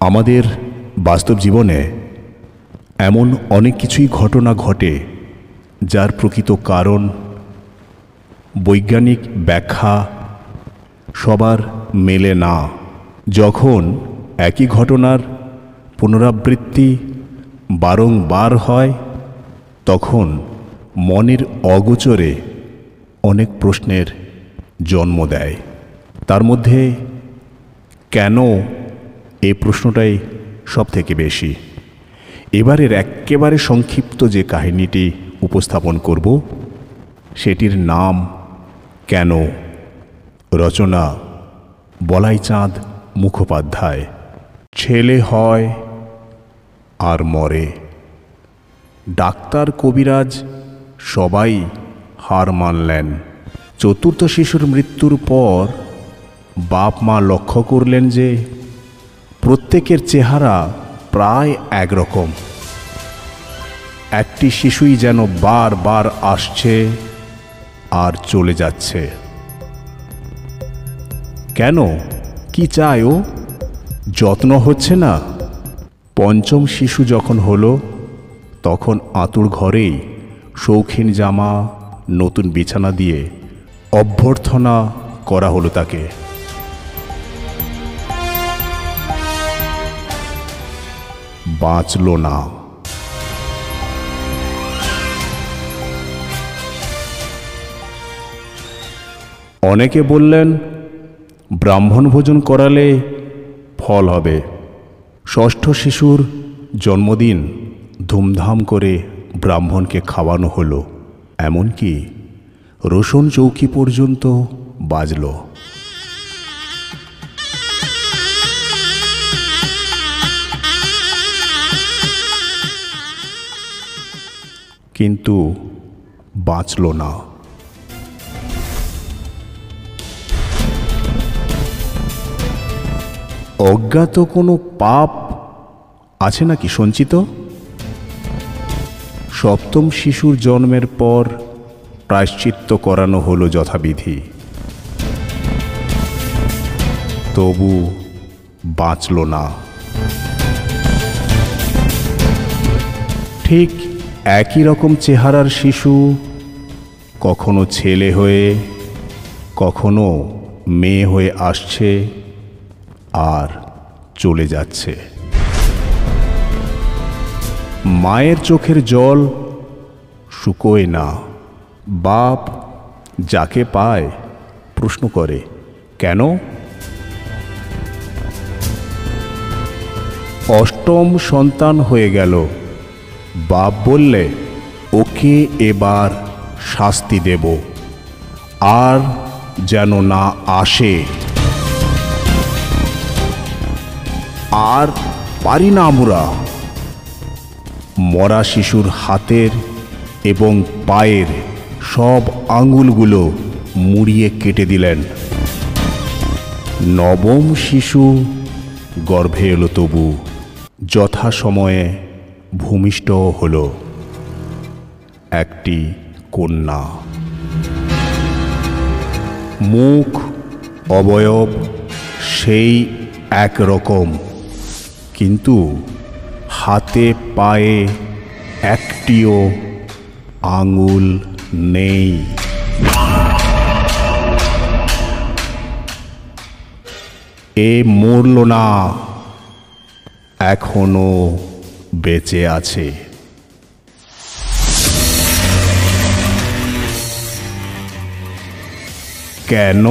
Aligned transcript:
আমাদের 0.00 0.42
বাস্তব 0.98 1.38
জীবনে 1.38 1.90
এমন 2.98 3.36
অনেক 3.50 3.76
কিছুই 3.76 4.08
ঘটনা 4.08 4.54
ঘটে 4.54 5.00
যার 5.84 6.12
প্রকৃত 6.12 6.52
কারণ 6.64 7.08
বৈজ্ঞানিক 8.64 9.18
ব্যাখ্যা 9.36 10.06
সবার 11.14 11.58
মেলে 11.94 12.34
না। 12.34 12.68
যখন 13.28 13.98
একই 14.38 14.66
ঘটনার 14.66 15.18
পুনরাবৃত্তি 15.98 16.98
বারংবার 17.70 18.56
হয়, 18.56 18.92
তখন 19.86 20.38
মনের 20.96 21.38
অগোচরে 21.62 22.36
অনেক 23.22 23.48
প্রশ্নের 23.60 24.06
জন্ম 24.82 25.26
দেয়। 25.26 25.56
তার 26.26 26.42
মধ্যে 26.42 26.94
কেন 28.10 28.36
এই 29.42 29.52
প্রশ্নটাই 29.52 30.18
সব 30.66 30.84
থেকে 30.84 31.14
বেশি। 31.14 31.54
এবারের 32.52 32.92
একেবারে 32.92 33.58
সংক্ষিপ্ত 33.58 34.24
যে 34.24 34.42
কাহিনীটি 34.42 35.12
উপস্থাপন 35.42 35.98
করব, 35.98 36.40
সেটির 37.36 37.78
নাম 37.78 38.28
কেন 39.08 39.30
রচনা 40.54 41.16
বলাই 42.06 42.38
চাঁদ 42.38 42.72
মুখোপাধ্যায়। 43.16 44.06
ছেলে 44.74 45.20
হয় 45.20 45.72
আর 46.98 47.24
মরে। 47.24 47.72
ডাক্তার 49.10 49.70
কবিরাজ 49.70 50.42
সবাই 50.98 51.64
হার 52.18 52.52
মানলেন। 52.52 53.06
চতুর্থ 53.78 54.24
শিশুর 54.24 54.66
মৃত্যুর 54.66 55.18
পর 55.26 55.66
বাপ 56.70 56.94
মা 57.02 57.20
লক্ষ্য 57.20 57.62
করলেন 57.62 58.08
যে 58.08 58.44
প্রত্যেকের 59.42 60.06
চেহারা 60.06 60.72
প্রায় 61.10 61.54
একরকম। 61.70 62.32
একটি 64.10 64.50
শিশুই 64.50 64.96
যেন 64.96 65.26
বারবার 65.26 66.04
আসছে 66.22 66.88
আর 67.90 68.12
চলে 68.26 68.54
যাচ্ছে। 68.54 69.10
কেন? 71.54 71.98
কি 72.52 72.66
চায় 72.66 73.02
ও? 73.02 73.22
যত্ন 74.12 74.58
হচ্ছে 74.58 74.96
না। 74.96 75.20
পঞ্চম 76.16 76.66
শিশু 76.66 77.04
যখন 77.04 77.38
হলো, 77.38 77.80
তখন 78.62 78.98
আতুর 79.14 79.48
ঘরেই 79.48 80.00
শৌখিন 80.56 81.12
জামা, 81.12 81.68
নতুন 82.10 82.50
বিছানা 82.50 82.90
দিয়ে 82.90 83.30
অভ্যর্থনা 83.92 84.92
করা 85.26 85.50
হলো 85.50 85.68
তাকে। 85.68 86.29
বাঁচল 91.60 92.16
না। 92.16 92.48
অনেকে 99.62 100.02
বললেন, 100.02 100.58
ব্রাহ্মণ 101.52 102.08
ভোজন 102.08 102.40
করালে 102.40 103.00
ফল 103.78 104.08
হবে। 104.08 104.40
ষষ্ঠ 105.28 105.70
শিশুর 105.70 106.26
জন্মদিন 106.76 107.70
ধুমধাম 108.08 108.60
করে 108.60 109.02
ব্রাহ্মণকে 109.36 110.00
খাওয়ানো 110.00 110.48
হলো। 110.48 110.84
এমনকি 111.38 112.06
রসুন 112.84 113.30
চৌকি 113.30 113.66
পর্যন্ত 113.66 114.26
বাজল। 114.80 115.32
কিন্তু 125.00 125.54
বাঁচল 126.36 126.92
না। 126.92 127.10
অজ্ঞাত 133.58 134.18
কোনো 134.18 134.56
পাপ 134.78 135.10
আছে 136.20 136.44
নাকি, 136.44 136.68
সঞ্চিত? 136.68 137.22
সপ্তম 139.32 139.90
শিশুর 139.90 140.36
জন্মের 140.36 140.86
পর 140.86 141.28
প্রায়শ্চিত্ত 142.08 142.76
করানো 142.76 143.20
হলো 143.20 143.48
যথাবিধি। 143.48 144.20
তবু 147.34 147.94
বাঁচল 148.64 149.24
না। 149.24 149.50
ঠিক 153.44 153.70
একই 154.24 154.62
রকম 154.62 154.94
চেহারার 154.94 155.46
শিশু, 155.46 156.16
কখনো 157.20 157.64
ছেলে 157.64 158.12
হয়ে, 158.12 158.54
কখনো 159.56 160.40
মেয়ে 160.68 161.06
হয়ে 161.06 161.32
আসছে 161.38 162.08
আর 163.12 163.48
চলে 164.14 164.48
যাচ্ছে। 164.48 164.96
মায়ের 167.84 168.36
চোখের 168.36 168.84
জল 168.84 169.28
শুকোয় 170.30 170.86
না। 170.86 171.16
বাপ 171.88 172.48
যাকে 173.20 173.64
পায় 173.64 174.10
প্রশ্ন 174.74 175.08
করে, 175.08 175.40
কেন? 175.98 176.38
অষ্টম 180.48 181.18
সন্তান 181.18 181.80
হয়ে 181.80 182.10
গেল। 182.10 182.46
বাপ 183.36 183.72
বললে, 183.84 184.28
ওকে 184.92 185.46
এবার 185.58 186.10
শাস্তি 186.78 187.20
দেব। 187.20 187.56
আর 188.60 189.00
যেন 189.58 190.00
না 190.00 190.32
আসে। 190.46 191.04
আর 194.50 194.86
পারি 195.44 195.70
না 195.70 195.84
আমরা। 195.84 196.32
মরা 197.98 198.44
শিশুর 198.44 198.88
হাতের 198.88 199.50
এবং 200.24 200.62
পায়ের 200.86 201.26
সব 201.82 202.20
আঙুলগুলো 202.48 203.32
মুড়িয়ে 203.76 204.30
কেটে 204.30 204.66
দিলেন। 204.66 205.02
নবম 206.86 207.54
শিশু 207.54 208.24
গর্ভে 209.06 209.48
এলো 209.48 209.68
তবু। 209.74 210.18
যথাসময়ে 210.86 212.09
ভূমিষ্ঠ 212.56 213.10
হল 213.10 213.70
একটি 215.30 215.92
কন্যা। 216.32 216.82
মুখ 219.60 220.08
অবয়ব 220.92 221.48
সেই 222.36 222.86
একরকম 223.30 224.18
কিন্তু 225.14 225.82
হাতে 226.50 227.14
পায়ে 227.36 227.88
একটিও 228.62 229.50
আঙুল 230.42 231.06
নেই। 231.52 232.10
এ 237.56 237.82
মরল 237.84 238.36
না, 238.44 238.66
এখনও 240.40 241.38
বেঁচে 241.94 242.48
আছে। 242.48 242.92
কেন 249.48 249.84